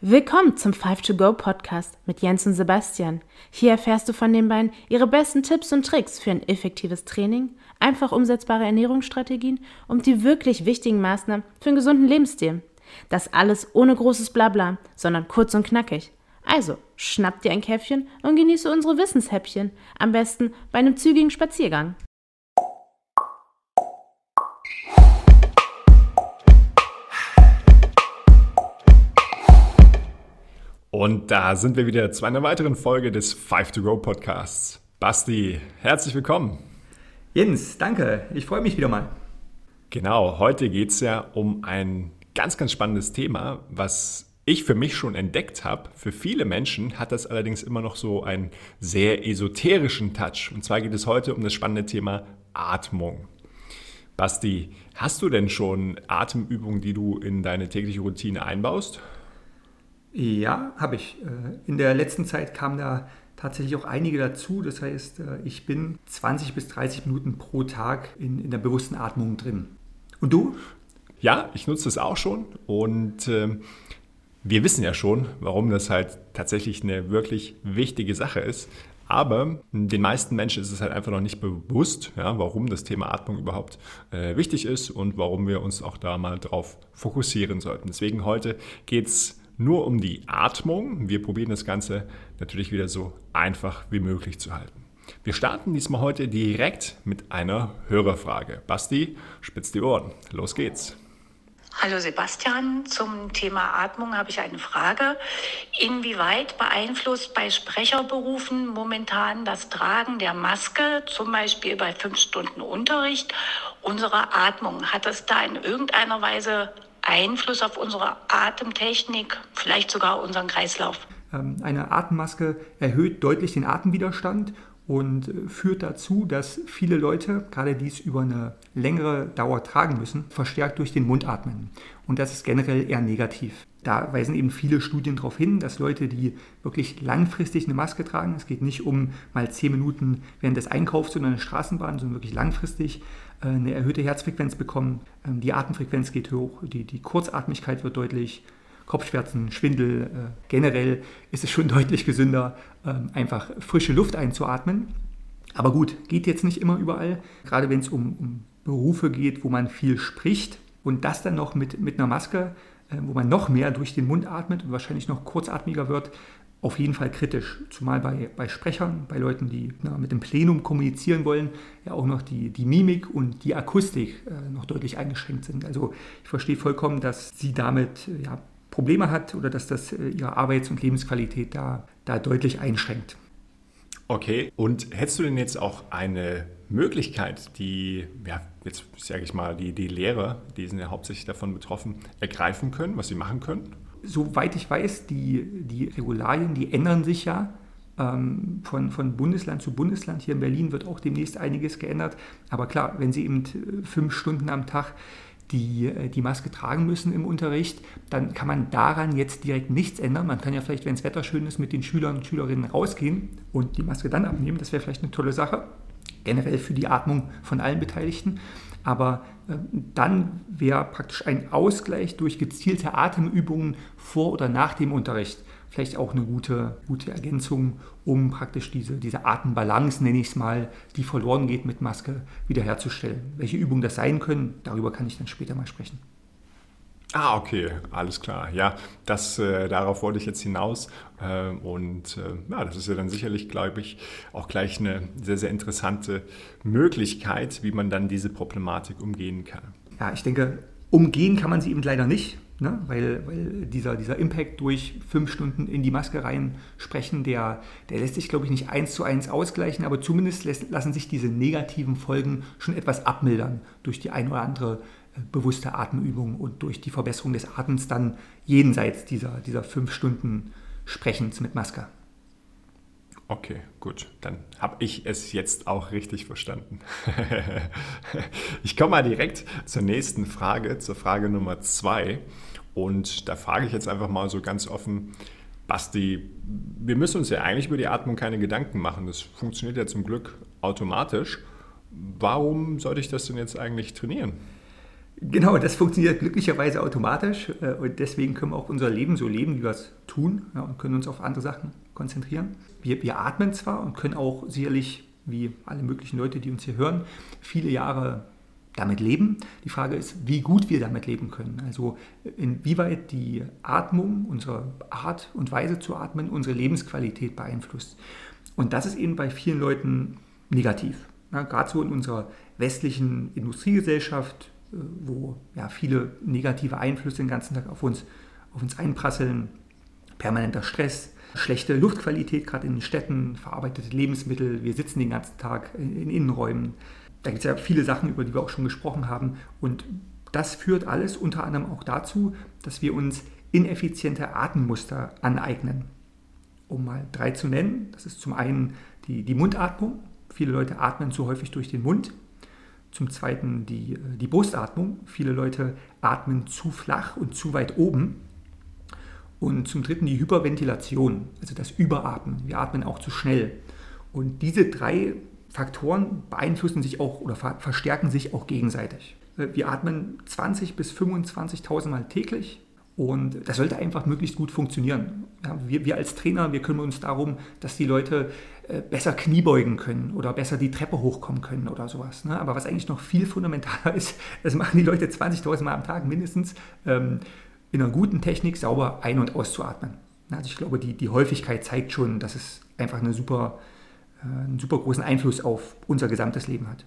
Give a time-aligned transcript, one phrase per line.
[0.00, 3.20] Willkommen zum 5to Go Podcast mit Jens und Sebastian.
[3.50, 7.56] Hier erfährst du von den beiden ihre besten Tipps und Tricks für ein effektives Training,
[7.80, 9.58] einfach umsetzbare Ernährungsstrategien
[9.88, 12.62] und die wirklich wichtigen Maßnahmen für einen gesunden Lebensstil.
[13.08, 16.12] Das alles ohne großes Blabla, sondern kurz und knackig.
[16.44, 21.96] Also, schnapp dir ein Käffchen und genieße unsere Wissenshäppchen, am besten bei einem zügigen Spaziergang.
[30.98, 34.80] Und da sind wir wieder zu einer weiteren Folge des 5 to Go Podcasts.
[34.98, 36.58] Basti, herzlich willkommen.
[37.34, 38.26] Jens, danke.
[38.34, 39.08] Ich freue mich wieder mal.
[39.90, 44.96] Genau, heute geht es ja um ein ganz, ganz spannendes Thema, was ich für mich
[44.96, 45.88] schon entdeckt habe.
[45.94, 50.50] Für viele Menschen hat das allerdings immer noch so einen sehr esoterischen Touch.
[50.52, 53.28] Und zwar geht es heute um das spannende Thema Atmung.
[54.16, 59.00] Basti, hast du denn schon Atemübungen, die du in deine tägliche Routine einbaust?
[60.12, 61.18] Ja, habe ich.
[61.22, 64.62] Äh, in der letzten Zeit kamen da tatsächlich auch einige dazu.
[64.62, 68.94] Das heißt, äh, ich bin 20 bis 30 Minuten pro Tag in, in der bewussten
[68.94, 69.66] Atmung drin.
[70.20, 70.56] Und du?
[71.20, 73.58] Ja, ich nutze das auch schon und äh,
[74.44, 78.68] wir wissen ja schon, warum das halt tatsächlich eine wirklich wichtige Sache ist.
[79.08, 83.12] Aber den meisten Menschen ist es halt einfach noch nicht bewusst, ja, warum das Thema
[83.12, 83.78] Atmung überhaupt
[84.10, 87.88] äh, wichtig ist und warum wir uns auch da mal drauf fokussieren sollten.
[87.88, 91.08] Deswegen heute geht es nur um die Atmung.
[91.08, 92.08] Wir probieren das Ganze
[92.40, 94.84] natürlich wieder so einfach wie möglich zu halten.
[95.24, 98.62] Wir starten diesmal heute direkt mit einer Hörerfrage.
[98.66, 100.12] Basti, spitz die Ohren.
[100.32, 100.96] Los geht's.
[101.80, 105.16] Hallo Sebastian, zum Thema Atmung habe ich eine Frage.
[105.78, 113.32] Inwieweit beeinflusst bei Sprecherberufen momentan das Tragen der Maske, zum Beispiel bei fünf Stunden Unterricht,
[113.80, 114.86] unsere Atmung?
[114.86, 116.72] Hat es da in irgendeiner Weise
[117.08, 121.06] Einfluss auf unsere Atemtechnik, vielleicht sogar unseren Kreislauf.
[121.32, 124.52] Ähm, eine Atemmaske erhöht deutlich den Atemwiderstand
[124.86, 130.24] und äh, führt dazu, dass viele Leute, gerade dies über eine längere Dauer tragen müssen,
[130.30, 131.70] verstärkt durch den Mund atmen.
[132.06, 133.66] Und das ist generell eher negativ.
[133.84, 138.34] Da weisen eben viele Studien darauf hin, dass Leute, die wirklich langfristig eine Maske tragen,
[138.36, 142.34] es geht nicht um mal zehn Minuten während des Einkaufs oder einer Straßenbahn, sondern wirklich
[142.34, 143.02] langfristig,
[143.40, 145.00] eine erhöhte Herzfrequenz bekommen.
[145.26, 148.42] Ähm, die Atemfrequenz geht hoch, die, die Kurzatmigkeit wird deutlich,
[148.86, 150.04] Kopfschmerzen, Schwindel.
[150.04, 150.08] Äh,
[150.48, 154.88] generell ist es schon deutlich gesünder, ähm, einfach frische Luft einzuatmen.
[155.54, 159.48] Aber gut, geht jetzt nicht immer überall, gerade wenn es um, um Berufe geht, wo
[159.48, 162.54] man viel spricht und das dann noch mit, mit einer Maske,
[162.90, 166.10] äh, wo man noch mehr durch den Mund atmet und wahrscheinlich noch kurzatmiger wird,
[166.60, 167.58] auf jeden Fall kritisch.
[167.70, 171.50] Zumal bei, bei Sprechern, bei Leuten, die na, mit dem Plenum kommunizieren wollen,
[171.84, 175.64] ja auch noch die, die Mimik und die Akustik äh, noch deutlich eingeschränkt sind.
[175.64, 180.08] Also ich verstehe vollkommen, dass sie damit äh, ja, Probleme hat oder dass das äh,
[180.08, 183.16] ihre Arbeits- und Lebensqualität da, da deutlich einschränkt.
[184.08, 189.56] Okay, und hättest du denn jetzt auch eine Möglichkeit, die, ja, jetzt sage ich mal,
[189.56, 193.76] die, die Lehrer, die sind ja hauptsächlich davon betroffen, ergreifen können, was sie machen können?
[194.02, 197.52] Soweit ich weiß, die, die Regularien, die ändern sich ja
[197.98, 200.22] ähm, von, von Bundesland zu Bundesland.
[200.22, 202.16] Hier in Berlin wird auch demnächst einiges geändert.
[202.50, 203.44] Aber klar, wenn Sie eben
[203.84, 204.94] fünf Stunden am Tag
[205.50, 210.00] die, äh, die Maske tragen müssen im Unterricht, dann kann man daran jetzt direkt nichts
[210.00, 210.26] ändern.
[210.26, 213.30] Man kann ja vielleicht, wenn das Wetter schön ist, mit den Schülern und Schülerinnen rausgehen
[213.52, 214.58] und die Maske dann abnehmen.
[214.58, 215.64] Das wäre vielleicht eine tolle Sache.
[216.24, 218.38] Generell für die Atmung von allen Beteiligten.
[218.88, 219.58] Aber äh,
[219.94, 226.12] dann wäre praktisch ein Ausgleich durch gezielte Atemübungen vor oder nach dem Unterricht vielleicht auch
[226.12, 231.48] eine gute, gute Ergänzung, um praktisch diese, diese Atembalance, nenne ich es mal, die verloren
[231.48, 233.34] geht mit Maske, wiederherzustellen.
[233.36, 235.98] Welche Übungen das sein können, darüber kann ich dann später mal sprechen.
[237.14, 238.50] Ah, okay, alles klar.
[238.52, 238.76] Ja,
[239.06, 240.88] das, äh, darauf wollte ich jetzt hinaus.
[241.20, 243.98] Äh, und äh, ja, das ist ja dann sicherlich, glaube ich,
[244.32, 246.22] auch gleich eine sehr, sehr interessante
[246.64, 249.74] Möglichkeit, wie man dann diese Problematik umgehen kann.
[249.98, 250.58] Ja, ich denke,
[250.90, 252.78] umgehen kann man sie eben leider nicht, ne?
[252.86, 258.00] weil, weil dieser, dieser Impact durch fünf Stunden in die Maske rein sprechen, der, der
[258.00, 261.28] lässt sich, glaube ich, nicht eins zu eins ausgleichen, aber zumindest lässt, lassen sich diese
[261.28, 264.82] negativen Folgen schon etwas abmildern durch die ein oder andere
[265.32, 270.52] bewusste Atemübung und durch die Verbesserung des Atems dann jenseits dieser, dieser fünf Stunden
[270.84, 271.86] Sprechens mit Maske.
[273.30, 274.08] Okay, gut.
[274.22, 276.78] Dann habe ich es jetzt auch richtig verstanden.
[278.62, 282.20] ich komme mal direkt zur nächsten Frage, zur Frage Nummer zwei.
[282.72, 285.12] Und da frage ich jetzt einfach mal so ganz offen,
[285.66, 289.06] Basti, wir müssen uns ja eigentlich über die Atmung keine Gedanken machen.
[289.06, 291.38] Das funktioniert ja zum Glück automatisch.
[291.90, 294.32] Warum sollte ich das denn jetzt eigentlich trainieren?
[295.20, 299.56] Genau, das funktioniert glücklicherweise automatisch äh, und deswegen können wir auch unser Leben so leben,
[299.56, 302.56] wie wir es tun ja, und können uns auf andere Sachen konzentrieren.
[302.82, 306.76] Wir, wir atmen zwar und können auch sicherlich, wie alle möglichen Leute, die uns hier
[306.76, 307.02] hören,
[307.40, 308.26] viele Jahre
[308.76, 309.38] damit leben.
[309.64, 311.62] Die Frage ist, wie gut wir damit leben können.
[311.66, 311.98] Also
[312.36, 317.98] inwieweit die Atmung, unsere Art und Weise zu atmen, unsere Lebensqualität beeinflusst.
[318.54, 320.18] Und das ist eben bei vielen Leuten
[320.50, 321.08] negativ.
[321.32, 327.54] Ja, Gerade so in unserer westlichen Industriegesellschaft, äh, wo ja, viele negative Einflüsse den ganzen
[327.54, 328.04] Tag auf uns,
[328.52, 329.48] auf uns einprasseln,
[330.18, 335.70] permanenter Stress, schlechte Luftqualität, gerade in den Städten, verarbeitete Lebensmittel, wir sitzen den ganzen Tag
[335.76, 336.74] in Innenräumen.
[337.22, 339.36] Da gibt es ja viele Sachen, über die wir auch schon gesprochen haben.
[339.60, 339.84] Und
[340.32, 345.84] das führt alles unter anderem auch dazu, dass wir uns ineffiziente Atemmuster aneignen.
[346.68, 348.74] Um mal drei zu nennen, das ist zum einen
[349.06, 350.02] die, die Mundatmung.
[350.30, 352.12] Viele Leute atmen zu häufig durch den Mund.
[352.90, 355.00] Zum Zweiten die, äh, die Brustatmung.
[355.06, 358.16] Viele Leute atmen zu flach und zu weit oben.
[359.40, 362.42] Und zum Dritten die Hyperventilation, also das Überatmen.
[362.46, 363.52] Wir atmen auch zu schnell.
[364.12, 365.14] Und diese drei
[365.48, 369.16] Faktoren beeinflussen sich auch oder verstärken sich auch gegenseitig.
[369.36, 372.60] Äh, wir atmen 20 bis 25.000 Mal täglich
[372.98, 375.24] und das sollte einfach möglichst gut funktionieren.
[375.44, 378.32] Ja, wir, wir, als Trainer, wir kümmern uns darum, dass die Leute
[378.66, 382.24] äh, besser Knie beugen können oder besser die Treppe hochkommen können oder sowas.
[382.24, 382.38] Ne?
[382.40, 386.08] Aber was eigentlich noch viel fundamentaler ist, das machen die Leute 20.000 Mal am Tag
[386.08, 386.56] mindestens,
[386.86, 387.20] ähm,
[387.70, 389.92] in einer guten Technik sauber ein- und auszuatmen.
[390.32, 393.60] Also ich glaube, die, die Häufigkeit zeigt schon, dass es einfach eine super,
[394.24, 396.84] äh, einen super großen Einfluss auf unser gesamtes Leben hat.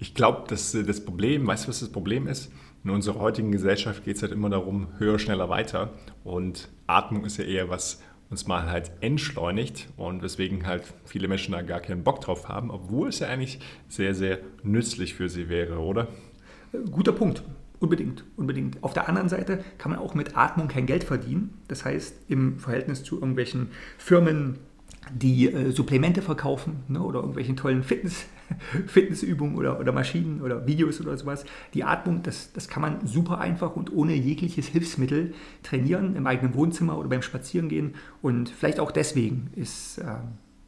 [0.00, 2.50] Ich glaube, dass äh, das Problem, weißt du, was das Problem ist?
[2.82, 5.90] In unserer heutigen Gesellschaft geht es halt immer darum, höher, schneller, weiter.
[6.24, 11.52] Und Atmung ist ja eher was, uns mal halt entschleunigt und weswegen halt viele Menschen
[11.52, 15.48] da gar keinen Bock drauf haben, obwohl es ja eigentlich sehr, sehr nützlich für sie
[15.48, 16.08] wäre, oder?
[16.90, 17.42] Guter Punkt.
[17.80, 18.82] Unbedingt, unbedingt.
[18.82, 21.58] Auf der anderen Seite kann man auch mit Atmung kein Geld verdienen.
[21.66, 24.58] Das heißt, im Verhältnis zu irgendwelchen Firmen,
[25.14, 28.26] die äh, Supplemente verkaufen ne, oder irgendwelchen tollen Fitness,
[28.86, 31.44] Fitnessübungen oder, oder Maschinen oder Videos oder sowas.
[31.74, 36.54] Die Atmung, das, das kann man super einfach und ohne jegliches Hilfsmittel trainieren im eigenen
[36.54, 37.94] Wohnzimmer oder beim Spazierengehen.
[38.22, 40.16] Und vielleicht auch deswegen ist, äh,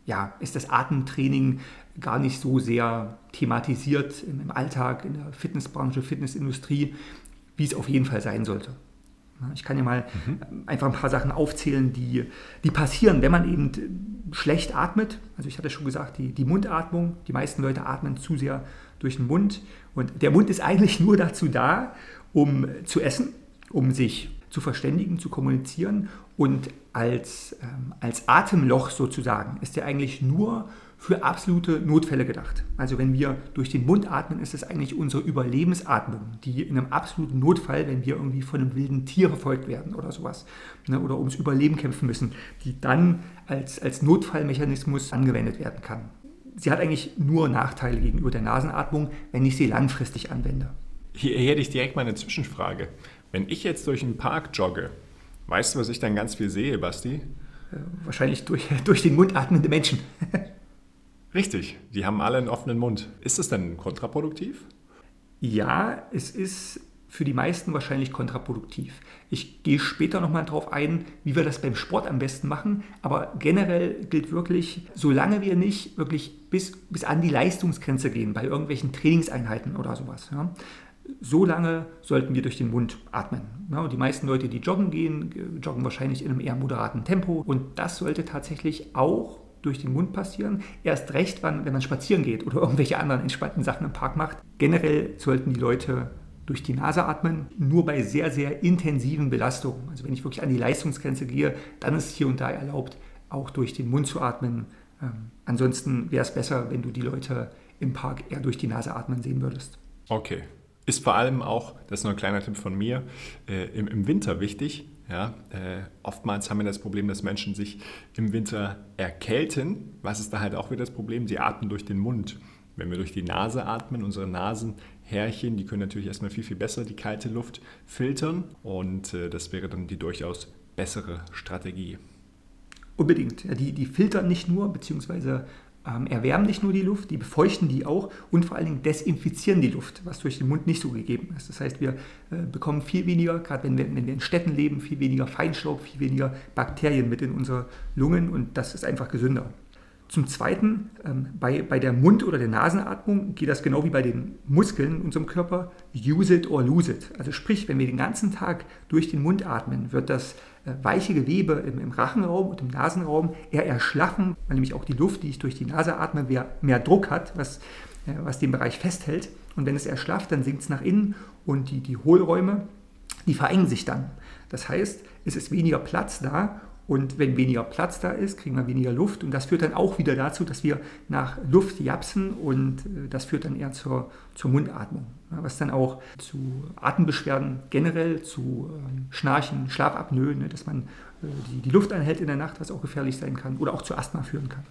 [0.06, 1.60] ja, ist das Atemtraining
[2.00, 6.94] gar nicht so sehr thematisiert im, im Alltag, in der Fitnessbranche, Fitnessindustrie,
[7.56, 8.74] wie es auf jeden Fall sein sollte.
[9.54, 10.64] Ich kann ja mal mhm.
[10.66, 12.26] einfach ein paar Sachen aufzählen, die,
[12.64, 15.18] die passieren, wenn man eben schlecht atmet.
[15.36, 18.64] Also ich hatte schon gesagt, die, die Mundatmung, die meisten Leute atmen zu sehr
[18.98, 19.62] durch den Mund.
[19.94, 21.94] Und der Mund ist eigentlich nur dazu da,
[22.32, 23.30] um zu essen,
[23.70, 26.08] um sich zu verständigen, zu kommunizieren.
[26.36, 30.68] Und als, ähm, als Atemloch sozusagen ist er eigentlich nur
[31.02, 32.62] für absolute Notfälle gedacht.
[32.76, 36.93] Also wenn wir durch den Mund atmen, ist es eigentlich unsere Überlebensatmung, die in einem
[36.93, 40.46] absoluten Notfall, wenn wir irgendwie von einem wilden Tier verfolgt werden oder sowas,
[40.87, 42.31] ne, oder ums Überleben kämpfen müssen,
[42.64, 46.10] die dann als, als Notfallmechanismus angewendet werden kann.
[46.54, 50.70] Sie hat eigentlich nur Nachteile gegenüber der Nasenatmung, wenn ich sie langfristig anwende.
[51.14, 52.87] Hier, hätte ich direkt mal eine Zwischenfrage.
[53.32, 54.90] Wenn ich jetzt durch einen Park jogge,
[55.48, 57.14] weißt du, was ich dann ganz viel sehe, Basti?
[57.72, 59.98] Äh, wahrscheinlich durch, durch den Mund atmende Menschen.
[61.34, 63.08] Richtig, die haben alle einen offenen Mund.
[63.20, 64.67] Ist das denn kontraproduktiv?
[65.40, 66.81] Ja, es ist
[67.12, 69.00] für die meisten wahrscheinlich kontraproduktiv.
[69.29, 73.34] Ich gehe später nochmal darauf ein, wie wir das beim Sport am besten machen, aber
[73.39, 78.93] generell gilt wirklich, solange wir nicht wirklich bis, bis an die Leistungsgrenze gehen, bei irgendwelchen
[78.93, 80.55] Trainingseinheiten oder sowas, ja,
[81.20, 83.43] so lange sollten wir durch den Mund atmen.
[83.70, 87.43] Ja, und die meisten Leute, die joggen gehen, joggen wahrscheinlich in einem eher moderaten Tempo
[87.44, 90.62] und das sollte tatsächlich auch durch den Mund passieren.
[90.82, 94.38] Erst recht, wenn man spazieren geht oder irgendwelche anderen entspannten Sachen im Park macht.
[94.58, 96.10] Generell sollten die Leute
[96.46, 99.88] durch die Nase atmen, nur bei sehr, sehr intensiven Belastungen.
[99.90, 102.96] Also wenn ich wirklich an die Leistungsgrenze gehe, dann ist hier und da erlaubt,
[103.28, 104.66] auch durch den Mund zu atmen.
[105.00, 107.50] Ähm, ansonsten wäre es besser, wenn du die Leute
[107.81, 109.78] im Park eher durch die Nase atmen sehen würdest.
[110.08, 110.42] Okay.
[110.84, 113.04] Ist vor allem auch, das ist nur ein kleiner Tipp von mir,
[113.48, 117.81] äh, im, im Winter wichtig, ja, äh, oftmals haben wir das Problem, dass Menschen sich
[118.16, 119.98] im Winter erkälten.
[120.00, 121.28] Was ist da halt auch wieder das Problem?
[121.28, 122.40] Sie atmen durch den Mund.
[122.76, 126.86] Wenn wir durch die Nase atmen, unsere Nasenhärchen, die können natürlich erstmal viel, viel besser
[126.86, 131.98] die kalte Luft filtern und äh, das wäre dann die durchaus bessere Strategie.
[132.96, 133.44] Unbedingt.
[133.44, 135.46] Ja, die, die filtern nicht nur, beziehungsweise
[135.86, 139.60] ähm, erwärmen nicht nur die Luft, die befeuchten die auch und vor allen Dingen desinfizieren
[139.60, 141.48] die Luft, was durch den Mund nicht so gegeben ist.
[141.48, 141.91] Das heißt, wir
[142.31, 145.82] äh, bekommen viel weniger, gerade wenn wir, wenn wir in Städten leben, viel weniger Feinstaub,
[145.82, 149.51] viel weniger Bakterien mit in unsere Lungen und das ist einfach gesünder.
[150.08, 154.03] Zum Zweiten, ähm, bei, bei der Mund- oder der Nasenatmung geht das genau wie bei
[154.03, 157.10] den Muskeln in unserem Körper, use it or lose it.
[157.19, 161.54] Also sprich, wenn wir den ganzen Tag durch den Mund atmen, wird das weiche Gewebe
[161.54, 165.38] im, im, Rachenraum und im Nasenraum eher erschlaffen, weil nämlich auch die Luft, die ich
[165.38, 167.58] durch die Nase atme, mehr, mehr Druck hat, was,
[168.06, 169.28] äh, was den Bereich festhält.
[169.56, 171.14] Und wenn es erschlafft, dann sinkt es nach innen
[171.44, 172.69] und die, die Hohlräume,
[173.26, 174.10] die verengen sich dann.
[174.48, 178.67] Das heißt, es ist weniger Platz da und wenn weniger Platz da ist, kriegen wir
[178.67, 179.22] weniger Luft.
[179.22, 183.24] Und das führt dann auch wieder dazu, dass wir nach Luft japsen und äh, das
[183.24, 185.06] führt dann eher zur, zur Mundatmung.
[185.31, 190.82] Was dann auch zu Atembeschwerden generell, zu ähm, Schnarchen, Schlafapnoe, ne, dass man
[191.22, 193.82] äh, die, die Luft anhält in der Nacht, was auch gefährlich sein kann oder auch
[193.82, 194.65] zu Asthma führen kann.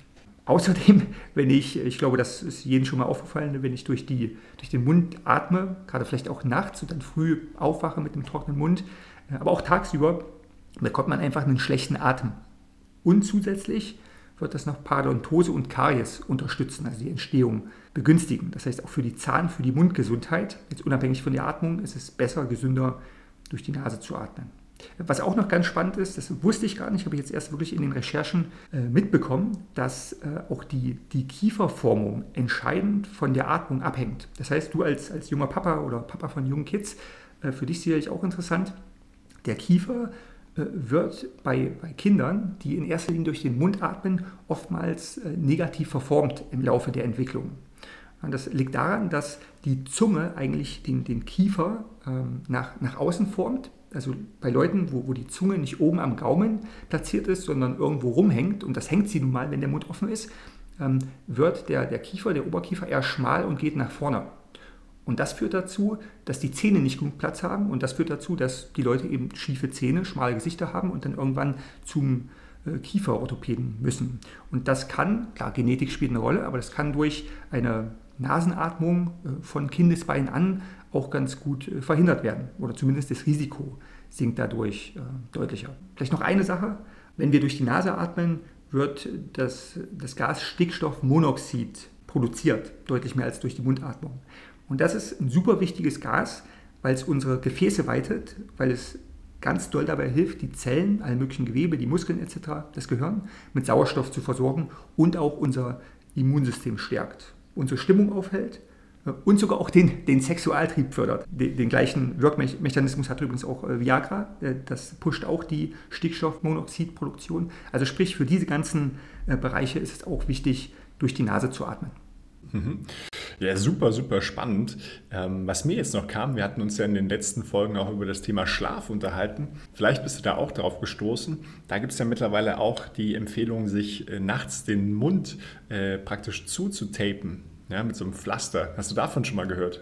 [0.45, 1.03] Außerdem,
[1.33, 4.69] wenn ich, ich glaube, das ist jedem schon mal aufgefallen, wenn ich durch, die, durch
[4.69, 8.83] den Mund atme, gerade vielleicht auch nachts und dann früh aufwache mit einem trockenen Mund,
[9.31, 10.25] äh, aber auch tagsüber,
[10.79, 12.31] bekommt man einfach einen schlechten Atem.
[13.03, 13.99] Und zusätzlich
[14.39, 18.51] wird das noch Parodontose und Karies unterstützen, also die Entstehung begünstigen.
[18.51, 21.95] Das heißt auch für die Zahn-, für die Mundgesundheit, jetzt unabhängig von der Atmung, ist
[21.95, 22.99] es besser, gesünder
[23.49, 24.49] durch die Nase zu atmen.
[24.97, 27.51] Was auch noch ganz spannend ist, das wusste ich gar nicht, habe ich jetzt erst
[27.51, 33.49] wirklich in den Recherchen äh, mitbekommen, dass äh, auch die, die Kieferformung entscheidend von der
[33.49, 34.27] Atmung abhängt.
[34.39, 36.95] Das heißt, du als, als junger Papa oder Papa von jungen Kids,
[37.41, 38.73] äh, für dich sicherlich auch interessant,
[39.45, 40.11] der Kiefer
[40.55, 45.89] wird bei, bei Kindern, die in erster Linie durch den Mund atmen, oftmals äh, negativ
[45.89, 47.51] verformt im Laufe der Entwicklung.
[48.21, 53.27] Und das liegt daran, dass die Zunge eigentlich den, den Kiefer ähm, nach, nach außen
[53.27, 53.71] formt.
[53.93, 58.09] Also bei Leuten, wo, wo die Zunge nicht oben am Gaumen platziert ist, sondern irgendwo
[58.09, 60.31] rumhängt, und das hängt sie nun mal, wenn der Mund offen ist,
[60.79, 64.27] ähm, wird der, der Kiefer, der Oberkiefer eher schmal und geht nach vorne.
[65.05, 68.35] Und das führt dazu, dass die Zähne nicht genug Platz haben und das führt dazu,
[68.35, 72.29] dass die Leute eben schiefe Zähne, schmale Gesichter haben und dann irgendwann zum
[72.65, 74.19] äh, Kieferorthopäden müssen.
[74.51, 79.41] Und das kann, klar, Genetik spielt eine Rolle, aber das kann durch eine Nasenatmung äh,
[79.41, 83.79] von Kindesbein an auch ganz gut äh, verhindert werden oder zumindest das Risiko
[84.09, 84.93] sinkt dadurch
[85.31, 85.69] deutlicher.
[85.95, 86.77] Vielleicht noch eine Sache,
[87.15, 93.39] wenn wir durch die Nase atmen, wird das, das Gas Stickstoffmonoxid produziert, deutlich mehr als
[93.39, 94.19] durch die Mundatmung.
[94.71, 96.43] Und das ist ein super wichtiges Gas,
[96.81, 98.99] weil es unsere Gefäße weitet, weil es
[99.41, 103.23] ganz doll dabei hilft, die Zellen, alle möglichen Gewebe, die Muskeln etc., das Gehirn
[103.53, 105.81] mit Sauerstoff zu versorgen und auch unser
[106.15, 108.61] Immunsystem stärkt, unsere Stimmung aufhält
[109.05, 111.25] äh, und sogar auch den, den Sexualtrieb fördert.
[111.29, 114.37] Den, den, gleichen Wirkmechanismus hat übrigens auch äh, Viagra.
[114.39, 117.51] Äh, das pusht auch die Stickstoffmonoxidproduktion.
[117.73, 121.91] Also sprich, für diese ganzen Bereiche ist es auch wichtig, durch die Nase zu atmen.
[123.41, 124.77] Ja, super, super spannend.
[125.09, 127.89] Ähm, was mir jetzt noch kam, wir hatten uns ja in den letzten Folgen auch
[127.89, 129.47] über das Thema Schlaf unterhalten.
[129.73, 131.43] Vielleicht bist du da auch drauf gestoßen.
[131.67, 136.45] Da gibt es ja mittlerweile auch die Empfehlung, sich äh, nachts den Mund äh, praktisch
[136.45, 138.75] zuzutapen, ja, mit so einem Pflaster.
[138.77, 139.81] Hast du davon schon mal gehört?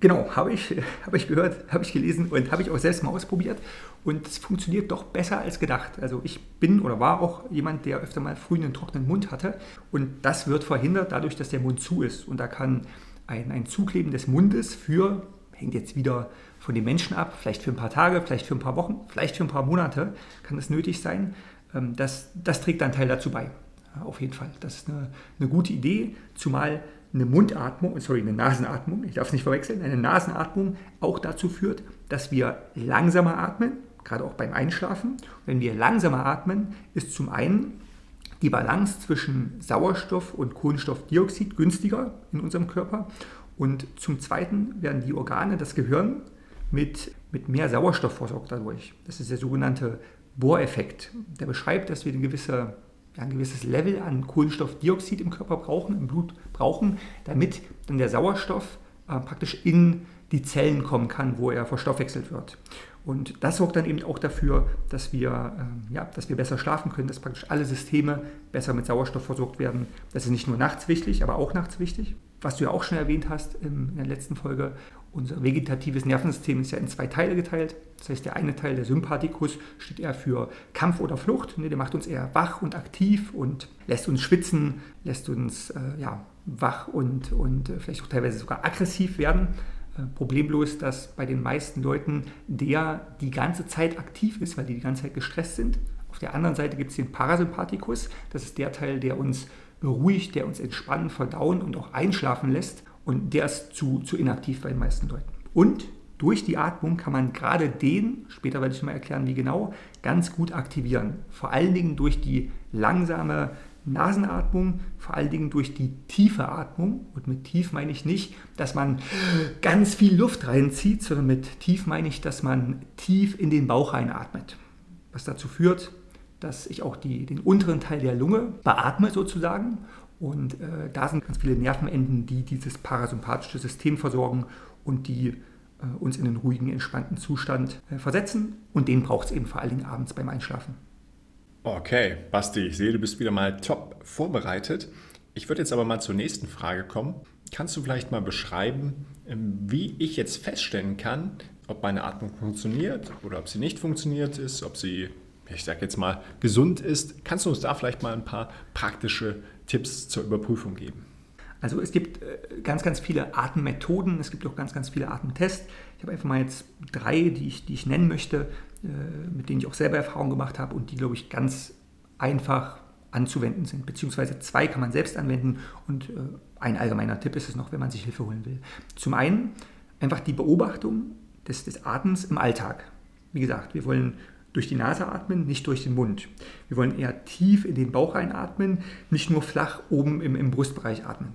[0.00, 0.74] Genau, habe ich,
[1.06, 3.60] hab ich gehört, habe ich gelesen und habe ich auch selbst mal ausprobiert.
[4.04, 6.00] Und es funktioniert doch besser als gedacht.
[6.00, 9.58] Also ich bin oder war auch jemand, der öfter mal früh einen trockenen Mund hatte.
[9.90, 12.28] Und das wird verhindert dadurch, dass der Mund zu ist.
[12.28, 12.82] Und da kann
[13.26, 17.70] ein, ein Zukleben des Mundes für, hängt jetzt wieder von den Menschen ab, vielleicht für
[17.70, 20.70] ein paar Tage, vielleicht für ein paar Wochen, vielleicht für ein paar Monate kann das
[20.70, 21.34] nötig sein.
[21.74, 23.50] Ähm, das, das trägt einen Teil dazu bei.
[24.04, 24.50] Auf jeden Fall.
[24.60, 26.82] Das ist eine, eine gute Idee, zumal
[27.14, 31.82] eine Mundatmung, sorry, eine Nasenatmung, ich darf es nicht verwechseln, eine Nasenatmung auch dazu führt,
[32.08, 33.72] dass wir langsamer atmen,
[34.04, 35.16] gerade auch beim Einschlafen.
[35.46, 37.80] wenn wir langsamer atmen, ist zum einen
[38.42, 43.08] die Balance zwischen Sauerstoff und Kohlenstoffdioxid günstiger in unserem Körper
[43.58, 46.22] und zum Zweiten werden die Organe, das Gehirn,
[46.70, 48.94] mit, mit mehr Sauerstoff versorgt dadurch.
[49.04, 49.98] Das ist der sogenannte
[50.36, 51.10] Bohreffekt.
[51.40, 52.74] Der beschreibt, dass wir eine gewisse
[53.18, 58.78] ein gewisses Level an Kohlenstoffdioxid im Körper brauchen, im Blut brauchen, damit dann der Sauerstoff
[59.08, 62.58] äh, praktisch in die Zellen kommen kann, wo er verstoffwechselt wird.
[63.04, 65.52] Und das sorgt dann eben auch dafür, dass wir,
[65.90, 68.22] äh, ja, dass wir besser schlafen können, dass praktisch alle Systeme
[68.52, 69.86] besser mit Sauerstoff versorgt werden.
[70.12, 72.14] Das ist nicht nur nachts wichtig, aber auch nachts wichtig.
[72.40, 74.74] Was du ja auch schon erwähnt hast in der letzten Folge,
[75.10, 77.74] unser vegetatives Nervensystem ist ja in zwei Teile geteilt.
[77.98, 81.54] Das heißt, der eine Teil, der Sympathikus, steht eher für Kampf oder Flucht.
[81.56, 86.24] Der macht uns eher wach und aktiv und lässt uns schwitzen, lässt uns äh, ja,
[86.44, 89.48] wach und, und äh, vielleicht auch teilweise sogar aggressiv werden.
[89.96, 94.74] Äh, problemlos, dass bei den meisten Leuten der die ganze Zeit aktiv ist, weil die
[94.74, 95.78] die ganze Zeit gestresst sind.
[96.10, 98.08] Auf der anderen Seite gibt es den Parasympathikus.
[98.30, 99.48] Das ist der Teil, der uns
[99.80, 102.82] beruhigt, der uns entspannen, verdauen und auch einschlafen lässt.
[103.04, 105.32] Und der ist zu, zu inaktiv bei den meisten Leuten.
[105.54, 109.72] Und durch die Atmung kann man gerade den, später werde ich mal erklären, wie genau,
[110.02, 111.14] ganz gut aktivieren.
[111.30, 113.52] Vor allen Dingen durch die langsame
[113.84, 117.06] Nasenatmung, vor allen Dingen durch die tiefe Atmung.
[117.14, 118.98] Und mit tief meine ich nicht, dass man
[119.62, 123.92] ganz viel Luft reinzieht, sondern mit tief meine ich, dass man tief in den Bauch
[123.94, 124.56] reinatmet.
[125.12, 125.92] Was dazu führt,
[126.40, 129.78] dass ich auch die, den unteren Teil der Lunge beatme sozusagen.
[130.20, 134.46] Und äh, da sind ganz viele Nervenenden, die dieses parasympathische System versorgen
[134.84, 138.54] und die äh, uns in einen ruhigen, entspannten Zustand äh, versetzen.
[138.72, 140.74] Und den braucht es eben vor allen Dingen abends beim Einschlafen.
[141.62, 144.88] Okay, Basti, ich sehe, du bist wieder mal top vorbereitet.
[145.34, 147.14] Ich würde jetzt aber mal zur nächsten Frage kommen.
[147.52, 151.32] Kannst du vielleicht mal beschreiben, ähm, wie ich jetzt feststellen kann,
[151.66, 155.10] ob meine Atmung funktioniert oder ob sie nicht funktioniert ist, ob sie,
[155.54, 157.24] ich sage jetzt mal, gesund ist?
[157.24, 159.36] Kannst du uns da vielleicht mal ein paar praktische
[159.66, 161.04] Tipps zur Überprüfung geben?
[161.60, 165.66] Also es gibt äh, ganz, ganz viele Atemmethoden, es gibt auch ganz, ganz viele Atemtests.
[165.96, 168.48] Ich habe einfach mal jetzt drei, die ich, die ich nennen möchte,
[168.84, 168.88] äh,
[169.34, 171.74] mit denen ich auch selber Erfahrung gemacht habe und die, glaube ich, ganz
[172.18, 172.78] einfach
[173.10, 173.86] anzuwenden sind.
[173.86, 176.14] Beziehungsweise zwei kann man selbst anwenden und äh,
[176.60, 178.60] ein allgemeiner Tipp ist es noch, wenn man sich Hilfe holen will.
[178.94, 179.52] Zum einen
[180.00, 181.12] einfach die Beobachtung
[181.46, 182.84] des, des Atems im Alltag.
[183.32, 184.14] Wie gesagt, wir wollen
[184.52, 186.28] durch die Nase atmen, nicht durch den Mund.
[186.68, 188.78] Wir wollen eher tief in den Bauch einatmen,
[189.10, 191.32] nicht nur flach oben im, im Brustbereich atmen.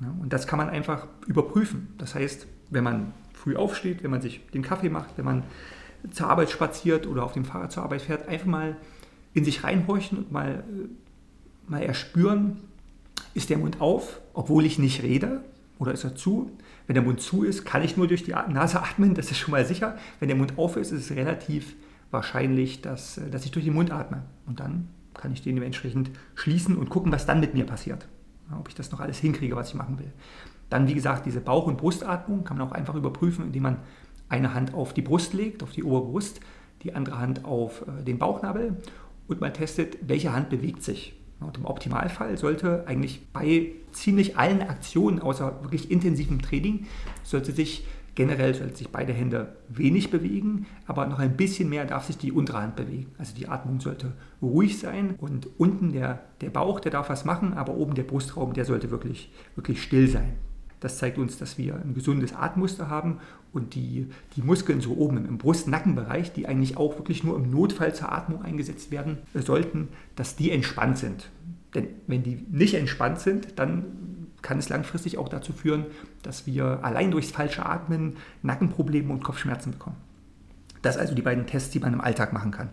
[0.00, 1.88] Ja, und das kann man einfach überprüfen.
[1.98, 5.44] Das heißt, wenn man früh aufsteht, wenn man sich den Kaffee macht, wenn man
[6.10, 8.76] zur Arbeit spaziert oder auf dem Fahrrad zur Arbeit fährt, einfach mal
[9.32, 12.58] in sich reinhorchen und mal, äh, mal erspüren,
[13.34, 15.42] ist der Mund auf, obwohl ich nicht rede,
[15.78, 16.50] oder ist er zu?
[16.86, 19.52] Wenn der Mund zu ist, kann ich nur durch die Nase atmen, das ist schon
[19.52, 19.98] mal sicher.
[20.20, 21.74] Wenn der Mund auf ist, ist es relativ
[22.10, 24.22] wahrscheinlich, dass, äh, dass ich durch den Mund atme.
[24.46, 28.06] Und dann kann ich den dementsprechend schließen und gucken, was dann mit mir passiert.
[28.56, 30.12] Ob ich das noch alles hinkriege, was ich machen will.
[30.70, 33.76] Dann, wie gesagt, diese Bauch- und Brustatmung kann man auch einfach überprüfen, indem man
[34.28, 36.40] eine Hand auf die Brust legt, auf die Oberbrust,
[36.82, 38.76] die andere Hand auf äh, den Bauchnabel
[39.28, 41.14] und man testet, welche Hand bewegt sich.
[41.40, 46.86] Und im Optimalfall sollte eigentlich bei ziemlich allen Aktionen, außer wirklich intensivem Training,
[47.22, 47.86] sollte sich
[48.16, 52.32] generell sollte sich beide Hände wenig bewegen, aber noch ein bisschen mehr darf sich die
[52.32, 53.12] untere Hand bewegen.
[53.18, 57.52] Also die Atmung sollte ruhig sein und unten der, der Bauch, der darf was machen,
[57.52, 60.32] aber oben der Brustraum, der sollte wirklich, wirklich still sein.
[60.80, 63.18] Das zeigt uns, dass wir ein gesundes Atemmuster haben
[63.52, 67.94] und die, die Muskeln so oben im Brust-Nackenbereich, die eigentlich auch wirklich nur im Notfall
[67.94, 71.30] zur Atmung eingesetzt werden sollten, dass die entspannt sind.
[71.74, 73.84] Denn wenn die nicht entspannt sind, dann
[74.46, 75.86] kann es langfristig auch dazu führen,
[76.22, 79.96] dass wir allein durchs falsche Atmen Nackenprobleme und Kopfschmerzen bekommen.
[80.82, 82.68] Das sind also die beiden Tests, die man im Alltag machen kann.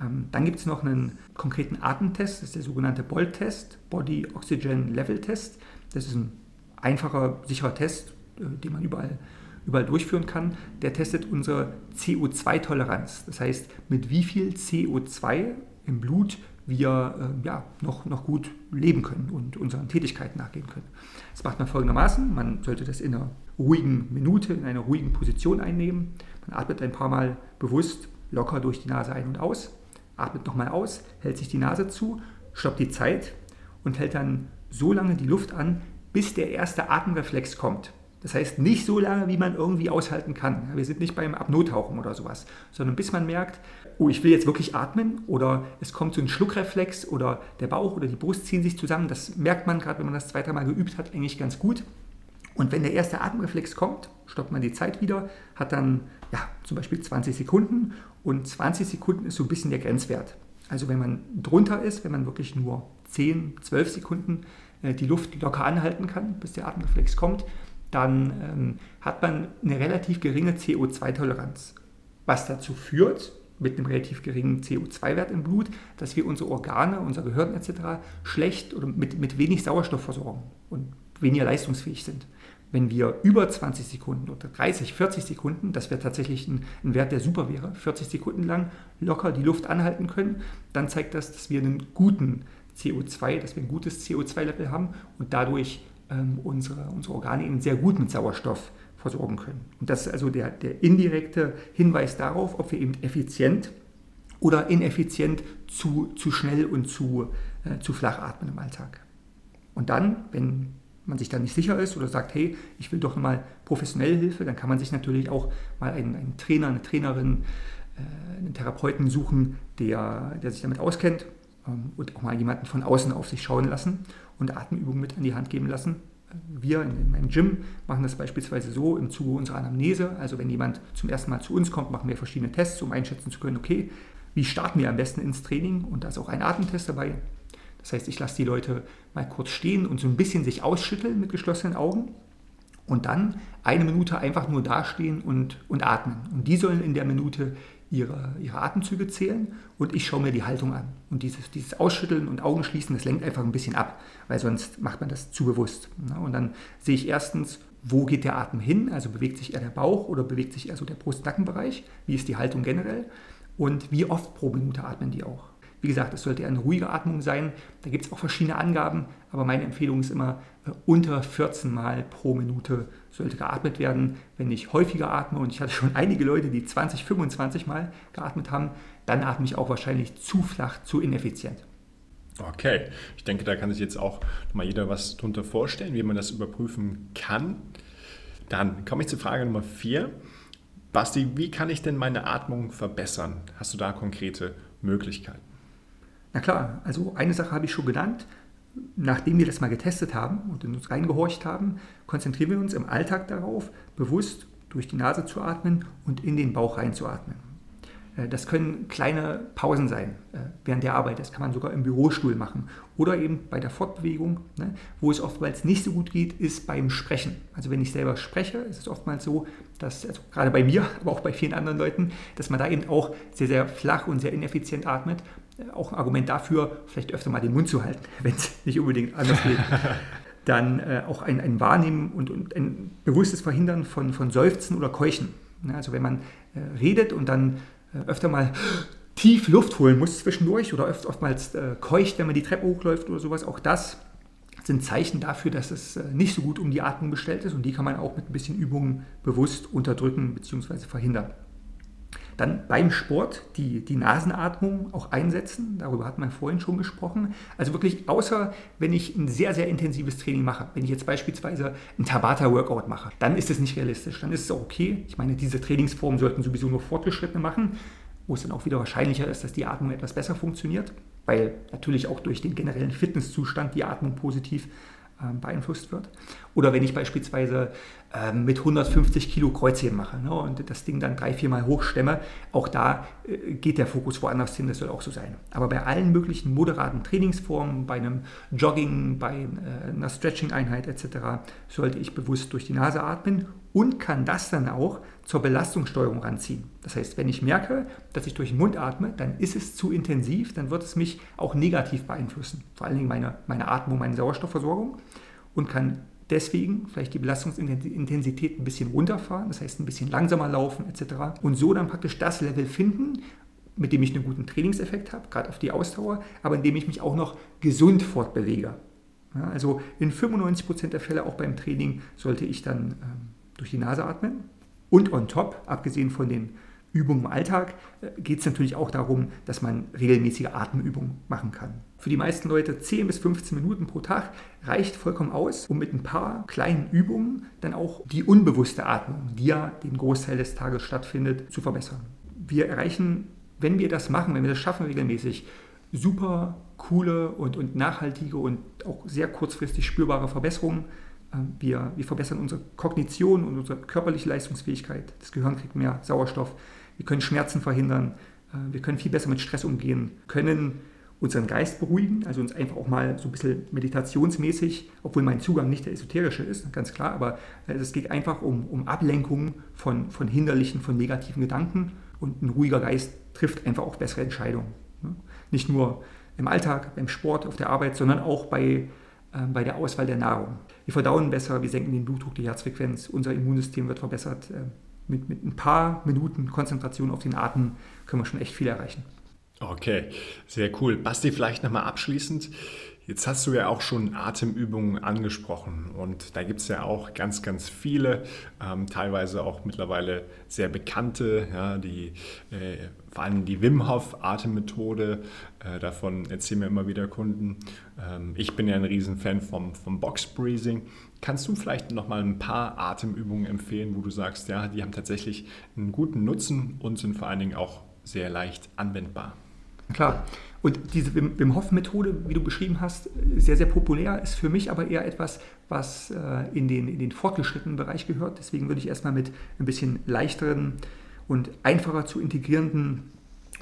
[0.00, 4.94] Ähm, dann gibt es noch einen konkreten Atemtest, das ist der sogenannte BOLT-Test, Body Oxygen
[4.94, 5.58] Level Test.
[5.92, 6.30] Das ist ein
[6.76, 9.18] einfacher, sicherer Test, äh, den man überall,
[9.66, 10.56] überall durchführen kann.
[10.82, 13.24] Der testet unsere CO2-Toleranz.
[13.26, 19.02] Das heißt, mit wie viel CO2 im Blut wir äh, ja, noch, noch gut leben
[19.02, 20.86] können und unseren Tätigkeiten nachgehen können.
[21.32, 22.32] Das macht man folgendermaßen.
[22.34, 26.14] Man sollte das in einer ruhigen Minute, in einer ruhigen Position einnehmen.
[26.46, 29.74] Man atmet ein paar Mal bewusst locker durch die Nase ein und aus,
[30.16, 32.20] atmet nochmal aus, hält sich die Nase zu,
[32.52, 33.34] stoppt die Zeit
[33.84, 37.92] und hält dann so lange die Luft an, bis der erste Atemreflex kommt.
[38.22, 40.70] Das heißt nicht so lange, wie man irgendwie aushalten kann.
[40.74, 43.60] Wir sind nicht beim Apnoe-Tauchen oder sowas, sondern bis man merkt,
[43.98, 47.96] oh, ich will jetzt wirklich atmen oder es kommt so ein Schluckreflex oder der Bauch
[47.96, 49.08] oder die Brust ziehen sich zusammen.
[49.08, 51.82] Das merkt man gerade, wenn man das zwei, dreimal geübt hat, eigentlich ganz gut.
[52.54, 56.76] Und wenn der erste Atemreflex kommt, stoppt man die Zeit wieder, hat dann ja, zum
[56.76, 60.36] Beispiel 20 Sekunden und 20 Sekunden ist so ein bisschen der Grenzwert.
[60.68, 64.40] Also wenn man drunter ist, wenn man wirklich nur 10, 12 Sekunden
[64.82, 67.44] äh, die Luft locker anhalten kann, bis der Atemreflex kommt,
[67.92, 71.76] dann ähm, hat man eine relativ geringe CO2-Toleranz.
[72.26, 77.22] Was dazu führt, mit einem relativ geringen CO2-Wert im Blut, dass wir unsere Organe, unser
[77.22, 78.02] Gehirn etc.
[78.24, 80.88] schlecht oder mit, mit wenig Sauerstoff versorgen und
[81.20, 82.26] weniger leistungsfähig sind.
[82.72, 87.12] Wenn wir über 20 Sekunden oder 30, 40 Sekunden, das wäre tatsächlich ein, ein, Wert,
[87.12, 91.50] der super wäre, 40 Sekunden lang locker die Luft anhalten können, dann zeigt das, dass
[91.50, 95.80] wir einen guten CO2, dass wir ein gutes CO2-Level haben und dadurch
[96.12, 99.60] ähm, unsere, unsere Organe eben sehr gut mit Sauerstoff versorgen können.
[99.80, 103.72] Und das ist also der, der indirekte Hinweis darauf, ob wir eben effizient
[104.40, 107.28] oder ineffizient zu, zu schnell und zu,
[107.64, 109.00] äh, zu flach atmen im Alltag.
[109.74, 110.74] Und dann, wenn
[111.06, 114.44] man sich dann nicht sicher ist oder sagt, hey, ich will doch mal professionelle Hilfe,
[114.44, 117.44] dann kann man sich natürlich auch mal einen, einen Trainer, eine Trainerin,
[117.96, 121.26] äh, einen Therapeuten suchen, der, der sich damit auskennt
[121.66, 124.00] ähm, und auch mal jemanden von außen auf sich schauen lassen
[124.42, 125.96] und Atemübungen mit an die Hand geben lassen.
[126.48, 130.16] Wir in meinem Gym machen das beispielsweise so im Zuge unserer Anamnese.
[130.18, 133.30] Also wenn jemand zum ersten Mal zu uns kommt, machen wir verschiedene Tests, um einschätzen
[133.30, 133.90] zu können, okay,
[134.34, 135.84] wie starten wir am besten ins Training?
[135.84, 137.14] Und da ist auch ein Atemtest dabei.
[137.78, 141.20] Das heißt, ich lasse die Leute mal kurz stehen und so ein bisschen sich ausschütteln
[141.20, 142.12] mit geschlossenen Augen
[142.86, 146.16] und dann eine Minute einfach nur dastehen und, und atmen.
[146.32, 147.56] Und die sollen in der Minute
[147.92, 150.88] ihre, ihre Atemzüge zählen und ich schaue mir die Haltung an.
[151.10, 155.00] Und dieses, dieses Ausschütteln und Augenschließen, das lenkt einfach ein bisschen ab, weil sonst macht
[155.00, 155.90] man das zu bewusst.
[156.20, 158.90] Und dann sehe ich erstens, wo geht der Atem hin?
[158.90, 161.84] Also bewegt sich eher der Bauch oder bewegt sich eher so der Brust-Nackenbereich?
[162.06, 163.06] Wie ist die Haltung generell?
[163.58, 165.50] Und wie oft pro Minute atmen die auch?
[165.82, 167.52] Wie gesagt, es sollte eine ruhige Atmung sein.
[167.82, 172.04] Da gibt es auch verschiedene Angaben, aber meine Empfehlung ist immer, äh, unter 14 Mal
[172.04, 174.16] pro Minute sollte geatmet werden.
[174.36, 178.50] Wenn ich häufiger atme, und ich hatte schon einige Leute, die 20, 25 Mal geatmet
[178.50, 178.70] haben,
[179.06, 181.58] dann atme ich auch wahrscheinlich zu flach, zu ineffizient.
[182.40, 184.20] Okay, ich denke, da kann sich jetzt auch
[184.54, 187.58] mal jeder was darunter vorstellen, wie man das überprüfen kann.
[188.48, 190.10] Dann komme ich zur Frage Nummer 4.
[190.92, 193.42] Basti, wie kann ich denn meine Atmung verbessern?
[193.58, 195.40] Hast du da konkrete Möglichkeiten?
[196.32, 198.26] Na klar, also eine Sache habe ich schon genannt.
[198.96, 202.88] Nachdem wir das mal getestet haben und in uns reingehorcht haben, konzentrieren wir uns im
[202.88, 207.36] Alltag darauf, bewusst durch die Nase zu atmen und in den Bauch reinzuatmen.
[208.16, 211.18] Äh, das können kleine Pausen sein äh, während der Arbeit.
[211.18, 212.68] Das kann man sogar im Bürostuhl machen.
[212.96, 214.40] Oder eben bei der Fortbewegung.
[214.56, 214.74] Ne?
[215.00, 217.36] Wo es oftmals nicht so gut geht, ist beim Sprechen.
[217.54, 219.46] Also wenn ich selber spreche, ist es oftmals so,
[219.78, 222.88] dass, also gerade bei mir, aber auch bei vielen anderen Leuten, dass man da eben
[222.88, 225.22] auch sehr, sehr flach und sehr ineffizient atmet.
[225.72, 229.14] Auch ein Argument dafür, vielleicht öfter mal den Mund zu halten, wenn es nicht unbedingt
[229.14, 229.58] anders geht.
[230.44, 234.88] Dann äh, auch ein, ein Wahrnehmen und, und, ein bewusstes Verhindern von, von Seufzen oder
[234.88, 235.28] Keuchen.
[235.62, 235.74] Ne?
[235.74, 236.18] Also wenn man
[236.54, 237.58] äh, redet und dann
[237.94, 238.52] äh, öfter mal
[239.14, 243.08] tief Luft holen muss zwischendurch oder oft, oftmals äh, keucht, wenn man die Treppe hochläuft
[243.08, 243.44] oder sowas.
[243.44, 243.98] Auch das
[244.64, 247.62] sind Zeichen dafür, dass es äh, nicht so gut um die Atmung bestellt ist und
[247.62, 250.78] die kann man auch mit ein bisschen Übungen bewusst unterdrücken bzw.
[250.88, 251.30] verhindern.
[252.36, 255.78] Dann beim Sport die, die Nasenatmung auch einsetzen.
[255.78, 257.34] Darüber hat man vorhin schon gesprochen.
[257.56, 261.74] Also wirklich, außer wenn ich ein sehr, sehr intensives Training mache, wenn ich jetzt beispielsweise
[261.98, 264.20] ein Tabata-Workout mache, dann ist es nicht realistisch.
[264.20, 265.04] Dann ist es auch okay.
[265.08, 267.78] Ich meine, diese Trainingsformen sollten sowieso nur Fortgeschrittene machen,
[268.26, 270.92] wo es dann auch wieder wahrscheinlicher ist, dass die Atmung etwas besser funktioniert,
[271.26, 274.68] weil natürlich auch durch den generellen Fitnesszustand die Atmung positiv
[275.40, 276.08] beeinflusst wird.
[276.54, 277.72] Oder wenn ich beispielsweise
[278.14, 282.20] ähm, mit 150 Kilo Kreuzheben mache ne, und das Ding dann drei, vier Mal hochstemme,
[282.52, 285.36] auch da äh, geht der Fokus woanders hin, das soll auch so sein.
[285.50, 291.18] Aber bei allen möglichen moderaten Trainingsformen, bei einem Jogging, bei äh, einer Stretching-Einheit etc.,
[291.68, 296.64] sollte ich bewusst durch die Nase atmen und kann das dann auch zur Belastungssteuerung ranziehen.
[296.82, 299.92] Das heißt, wenn ich merke, dass ich durch den Mund atme, dann ist es zu
[299.92, 302.64] intensiv, dann wird es mich auch negativ beeinflussen.
[302.74, 304.98] Vor allen Dingen meine, meine Atmung, meine Sauerstoffversorgung
[305.54, 310.86] und kann deswegen vielleicht die Belastungsintensität ein bisschen runterfahren, das heißt ein bisschen langsamer laufen
[310.88, 311.40] etc.
[311.42, 313.22] Und so dann praktisch das Level finden,
[313.76, 316.86] mit dem ich einen guten Trainingseffekt habe, gerade auf die Ausdauer, aber in dem ich
[316.86, 318.74] mich auch noch gesund fortbewege.
[319.34, 323.78] Ja, also in 95% der Fälle auch beim Training sollte ich dann ähm, durch die
[323.78, 324.44] Nase atmen.
[324.92, 326.50] Und on top, abgesehen von den
[326.92, 331.80] Übungen im Alltag, äh, geht es natürlich auch darum, dass man regelmäßige Atemübungen machen kann.
[331.96, 335.94] Für die meisten Leute 10 bis 15 Minuten pro Tag reicht vollkommen aus, um mit
[335.94, 340.82] ein paar kleinen Übungen dann auch die unbewusste Atmung, die ja den Großteil des Tages
[340.82, 342.00] stattfindet, zu verbessern.
[342.36, 343.28] Wir erreichen,
[343.60, 345.46] wenn wir das machen, wenn wir das schaffen regelmäßig,
[345.90, 350.84] super coole und, und nachhaltige und auch sehr kurzfristig spürbare Verbesserungen.
[351.32, 355.12] Ähm, wir, wir verbessern unsere Kognition und unsere körperliche Leistungsfähigkeit.
[355.20, 356.54] Das Gehirn kriegt mehr Sauerstoff.
[356.96, 358.14] Wir können Schmerzen verhindern.
[358.52, 360.80] Äh, wir können viel besser mit Stress umgehen, können
[361.22, 365.70] unseren Geist beruhigen, also uns einfach auch mal so ein bisschen meditationsmäßig, obwohl mein Zugang
[365.70, 370.10] nicht der esoterische ist, ganz klar, aber äh, es geht einfach um, um Ablenkung von,
[370.10, 374.74] von hinderlichen, von negativen Gedanken und ein ruhiger Geist trifft einfach auch bessere Entscheidungen.
[375.02, 375.14] Ne?
[375.52, 376.02] Nicht nur
[376.38, 378.88] im Alltag, beim Sport, auf der Arbeit, sondern auch bei,
[379.52, 380.58] bei der Auswahl der Nahrung.
[380.84, 384.50] Wir verdauen besser, wir senken den Blutdruck, die Herzfrequenz, unser Immunsystem wird verbessert.
[384.50, 384.64] Äh,
[385.08, 387.72] mit, mit ein paar Minuten Konzentration auf den Atem
[388.06, 389.02] können wir schon echt viel erreichen.
[389.60, 390.06] Okay,
[390.46, 390.96] sehr cool.
[390.96, 392.50] Basti, vielleicht nochmal abschließend.
[393.04, 397.42] Jetzt hast du ja auch schon Atemübungen angesprochen und da gibt es ja auch ganz,
[397.42, 398.22] ganz viele,
[398.64, 402.12] ähm, teilweise auch mittlerweile sehr bekannte, ja, die,
[402.52, 402.76] äh,
[403.10, 405.24] vor allem die Wim Hof Atemmethode,
[405.58, 407.56] äh, davon erzählen mir immer wieder Kunden.
[408.00, 410.82] Ähm, ich bin ja ein Riesenfan vom, vom Box Breathing.
[411.20, 415.46] Kannst du vielleicht nochmal ein paar Atemübungen empfehlen, wo du sagst, ja, die haben tatsächlich
[415.76, 419.36] einen guten Nutzen und sind vor allen Dingen auch sehr leicht anwendbar?
[419.92, 420.24] Klar.
[420.62, 424.88] Und diese Wim Hof-Methode, wie du beschrieben hast, sehr, sehr populär, ist für mich aber
[424.88, 428.38] eher etwas, was äh, in den, in den fortgeschrittenen Bereich gehört.
[428.38, 430.74] Deswegen würde ich erstmal mit ein bisschen leichteren
[431.26, 433.10] und einfacher zu integrierenden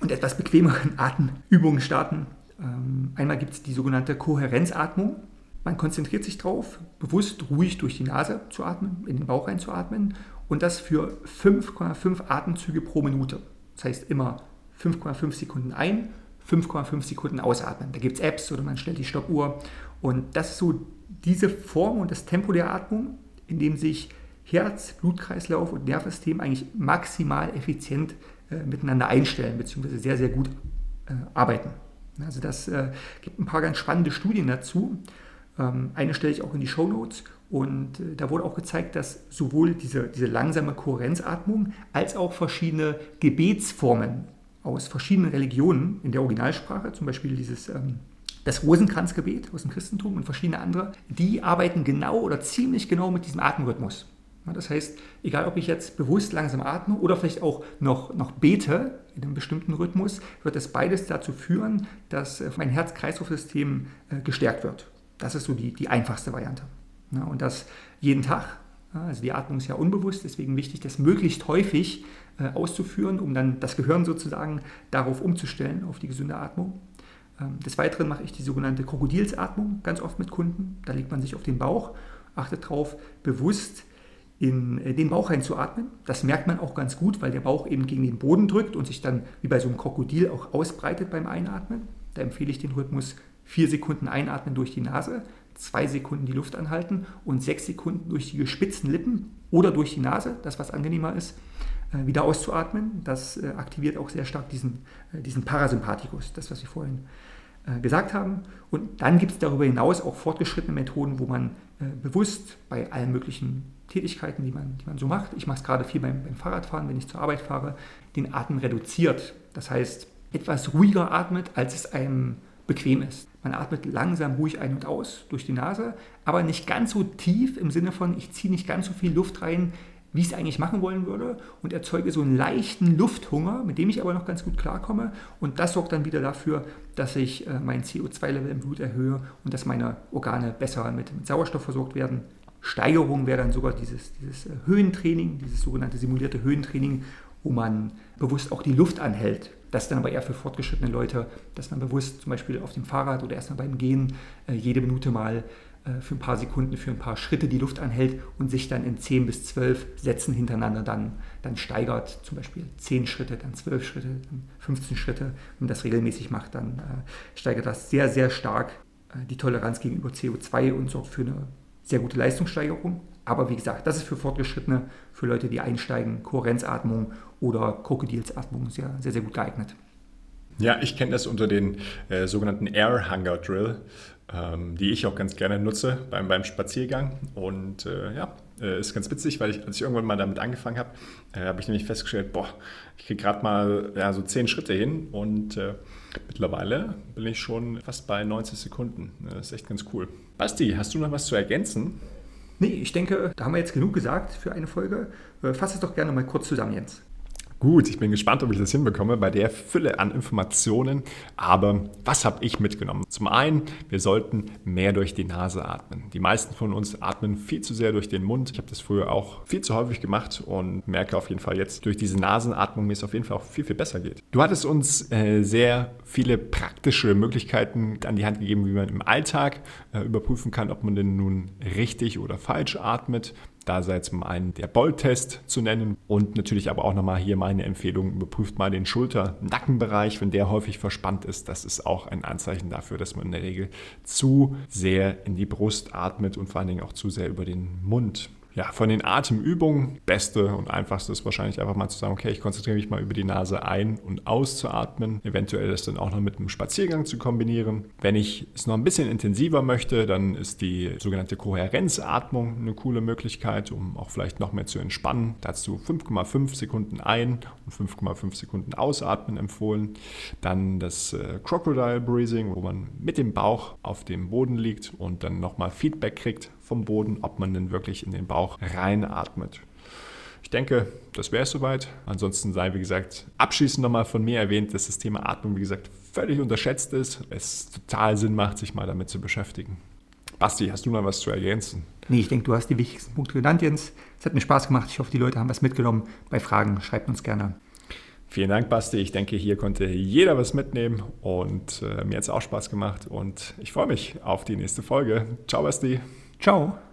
[0.02, 2.26] und etwas bequemeren Atemübungen starten.
[2.60, 5.16] Ähm, einmal gibt es die sogenannte Kohärenzatmung.
[5.64, 10.14] Man konzentriert sich darauf, bewusst ruhig durch die Nase zu atmen, in den Bauch reinzuatmen
[10.48, 13.40] und das für 5,5 Atemzüge pro Minute.
[13.76, 14.42] Das heißt immer
[14.82, 16.08] 5,5 Sekunden ein,
[16.48, 17.92] 5,5 Sekunden ausatmen.
[17.92, 19.58] Da gibt es Apps oder man stellt die Stoppuhr.
[20.00, 20.86] Und das ist so
[21.24, 24.08] diese Form und das Tempo der Atmung, in dem sich
[24.44, 28.14] Herz, Blutkreislauf und Nervensystem eigentlich maximal effizient
[28.50, 30.48] äh, miteinander einstellen, beziehungsweise sehr, sehr gut
[31.06, 31.70] äh, arbeiten.
[32.24, 32.88] Also das äh,
[33.22, 34.98] gibt ein paar ganz spannende Studien dazu.
[35.58, 38.96] Ähm, eine stelle ich auch in die Show Notes und äh, da wurde auch gezeigt,
[38.96, 44.24] dass sowohl diese, diese langsame Kohärenzatmung als auch verschiedene Gebetsformen
[44.62, 47.98] aus verschiedenen Religionen in der Originalsprache, zum Beispiel dieses ähm,
[48.44, 53.26] das Rosenkranzgebet aus dem Christentum und verschiedene andere, die arbeiten genau oder ziemlich genau mit
[53.26, 54.06] diesem Atemrhythmus.
[54.46, 59.00] Das heißt, egal ob ich jetzt bewusst langsam atme oder vielleicht auch noch, noch bete
[59.14, 64.64] in einem bestimmten Rhythmus, wird das beides dazu führen, dass äh, mein Herz-Kreislauf-System äh, gestärkt
[64.64, 64.88] wird.
[65.18, 66.62] Das ist so die, die einfachste Variante.
[67.12, 67.66] Und das
[68.00, 68.58] jeden Tag.
[68.92, 72.04] Also die Atmung ist ja unbewusst, deswegen wichtig, das möglichst häufig
[72.38, 76.80] äh, auszuführen, um dann das Gehirn sozusagen darauf umzustellen, auf die gesunde Atmung.
[77.40, 80.78] Ähm, des Weiteren mache ich die sogenannte Krokodilsatmung ganz oft mit Kunden.
[80.86, 81.94] Da legt man sich auf den Bauch,
[82.34, 83.84] achtet darauf, bewusst
[84.40, 85.86] in äh, den Bauch einzuatmen.
[86.06, 88.86] Das merkt man auch ganz gut, weil der Bauch eben gegen den Boden drückt und
[88.86, 91.82] sich dann wie bei so einem Krokodil auch ausbreitet beim Einatmen.
[92.14, 95.22] Da empfehle ich den Rhythmus vier Sekunden einatmen durch die Nase,
[95.54, 100.00] zwei Sekunden die Luft anhalten und sechs Sekunden durch die gespitzten Lippen oder durch die
[100.00, 101.36] Nase, das was angenehmer ist,
[101.92, 103.02] äh, wieder auszuatmen.
[103.04, 104.78] Das äh, aktiviert auch sehr stark diesen,
[105.12, 107.00] diesen Parasympathikus, das was wir vorhin
[107.82, 108.42] gesagt haben.
[108.70, 111.50] Und dann gibt es darüber hinaus auch fortgeschrittene Methoden, wo man
[112.02, 115.32] bewusst bei allen möglichen Tätigkeiten, die man, die man so macht.
[115.36, 117.76] Ich mache es gerade viel beim, beim Fahrradfahren, wenn ich zur Arbeit fahre,
[118.16, 119.34] den Atem reduziert.
[119.52, 123.28] Das heißt, etwas ruhiger atmet, als es einem bequem ist.
[123.42, 125.94] Man atmet langsam ruhig ein und aus durch die Nase,
[126.24, 129.42] aber nicht ganz so tief im Sinne von, ich ziehe nicht ganz so viel Luft
[129.42, 129.72] rein,
[130.12, 133.88] wie ich es eigentlich machen wollen würde und erzeuge so einen leichten Lufthunger, mit dem
[133.88, 135.12] ich aber noch ganz gut klarkomme.
[135.38, 136.64] Und das sorgt dann wieder dafür,
[136.96, 141.62] dass ich äh, mein CO2-Level im Blut erhöhe und dass meine Organe besser mit, Sauerstoff
[141.62, 142.22] versorgt werden.
[142.60, 147.04] Steigerung wäre dann sogar dieses, dieses äh, Höhentraining, dieses sogenannte simulierte Höhentraining,
[147.42, 149.50] wo man bewusst auch die Luft anhält.
[149.70, 152.84] Das ist dann aber eher für fortgeschrittene Leute, dass man bewusst zum Beispiel auf dem
[152.84, 154.14] Fahrrad oder erstmal beim Gehen
[154.48, 155.44] äh, jede Minute mal
[156.00, 158.98] für ein paar Sekunden, für ein paar Schritte die Luft anhält und sich dann in
[158.98, 161.12] 10 bis 12 Sätzen hintereinander dann,
[161.42, 162.20] dann steigert.
[162.22, 165.24] Zum Beispiel 10 Schritte, dann 12 Schritte, dann 15 Schritte.
[165.24, 168.72] Wenn man das regelmäßig macht, dann äh, steigert das sehr, sehr stark
[169.14, 171.48] äh, die Toleranz gegenüber CO2 und sorgt für eine
[171.82, 173.00] sehr gute Leistungssteigerung.
[173.24, 178.96] Aber wie gesagt, das ist für Fortgeschrittene, für Leute, die einsteigen, Kohärenzatmung oder Krokodilsatmung sehr,
[179.00, 179.74] sehr, sehr gut geeignet.
[180.58, 183.80] Ja, ich kenne das unter den äh, sogenannten Air Hunger Drill,
[184.32, 187.18] ähm, die ich auch ganz gerne nutze beim, beim Spaziergang.
[187.34, 190.78] Und äh, ja, äh, ist ganz witzig, weil ich, als ich irgendwann mal damit angefangen
[190.78, 190.90] habe,
[191.32, 192.48] äh, habe ich nämlich festgestellt, boah,
[192.96, 195.74] ich kriege gerade mal ja, so zehn Schritte hin und äh,
[196.26, 199.12] mittlerweile bin ich schon fast bei 90 Sekunden.
[199.20, 200.08] Das ist echt ganz cool.
[200.38, 202.00] Basti, hast du noch was zu ergänzen?
[202.58, 205.08] Nee, ich denke, da haben wir jetzt genug gesagt für eine Folge.
[205.42, 207.02] Äh, fass es doch gerne mal kurz zusammen, Jens.
[207.60, 211.02] Gut, ich bin gespannt, ob ich das hinbekomme bei der Fülle an Informationen.
[211.36, 213.04] Aber was habe ich mitgenommen?
[213.10, 216.04] Zum einen, wir sollten mehr durch die Nase atmen.
[216.14, 218.50] Die meisten von uns atmen viel zu sehr durch den Mund.
[218.50, 221.84] Ich habe das früher auch viel zu häufig gemacht und merke auf jeden Fall jetzt
[221.84, 224.22] durch diese Nasenatmung, mir es auf jeden Fall auch viel, viel besser geht.
[224.30, 229.02] Du hattest uns äh, sehr viele praktische Möglichkeiten an die Hand gegeben, wie man im
[229.02, 229.60] Alltag
[229.92, 233.34] äh, überprüfen kann, ob man denn nun richtig oder falsch atmet.
[233.64, 237.64] Da sei zum einen der Bolt-Test zu nennen und natürlich aber auch nochmal hier meine
[237.64, 241.48] Empfehlung, überprüft mal den Schulter-Nackenbereich, wenn der häufig verspannt ist.
[241.48, 243.68] Das ist auch ein Anzeichen dafür, dass man in der Regel
[244.02, 247.78] zu sehr in die Brust atmet und vor allen Dingen auch zu sehr über den
[247.82, 252.30] Mund ja, von den Atemübungen, beste und einfachste ist wahrscheinlich einfach mal zu sagen, okay,
[252.30, 256.20] ich konzentriere mich mal über die Nase ein- und auszuatmen, eventuell das dann auch noch
[256.20, 257.86] mit einem Spaziergang zu kombinieren.
[258.00, 263.00] Wenn ich es noch ein bisschen intensiver möchte, dann ist die sogenannte Kohärenzatmung eine coole
[263.00, 265.36] Möglichkeit, um auch vielleicht noch mehr zu entspannen.
[265.40, 269.94] Dazu 5,5 Sekunden ein- und 5,5 Sekunden ausatmen empfohlen.
[270.40, 275.22] Dann das äh, Crocodile Breathing, wo man mit dem Bauch auf dem Boden liegt und
[275.22, 279.60] dann nochmal Feedback kriegt vom Boden, ob man denn wirklich in den Bauch reinatmet.
[280.44, 281.88] Ich denke, das wäre es soweit.
[282.06, 285.90] Ansonsten sei, wie gesagt, abschließend nochmal von mir erwähnt, dass das Thema Atmung, wie gesagt,
[286.12, 287.22] völlig unterschätzt ist.
[287.28, 289.78] Es total Sinn macht, sich mal damit zu beschäftigen.
[290.38, 291.82] Basti, hast du noch was zu ergänzen?
[292.08, 293.92] Nee, ich denke, du hast die wichtigsten Punkte genannt, Jens.
[294.20, 294.90] Es hat mir Spaß gemacht.
[294.90, 296.04] Ich hoffe, die Leute haben was mitgenommen.
[296.30, 297.56] Bei Fragen schreibt uns gerne.
[298.28, 298.98] Vielen Dank, Basti.
[298.98, 303.08] Ich denke, hier konnte jeder was mitnehmen und äh, mir hat es auch Spaß gemacht
[303.08, 305.26] und ich freue mich auf die nächste Folge.
[305.48, 305.98] Ciao, Basti.
[306.40, 306.89] Ciao.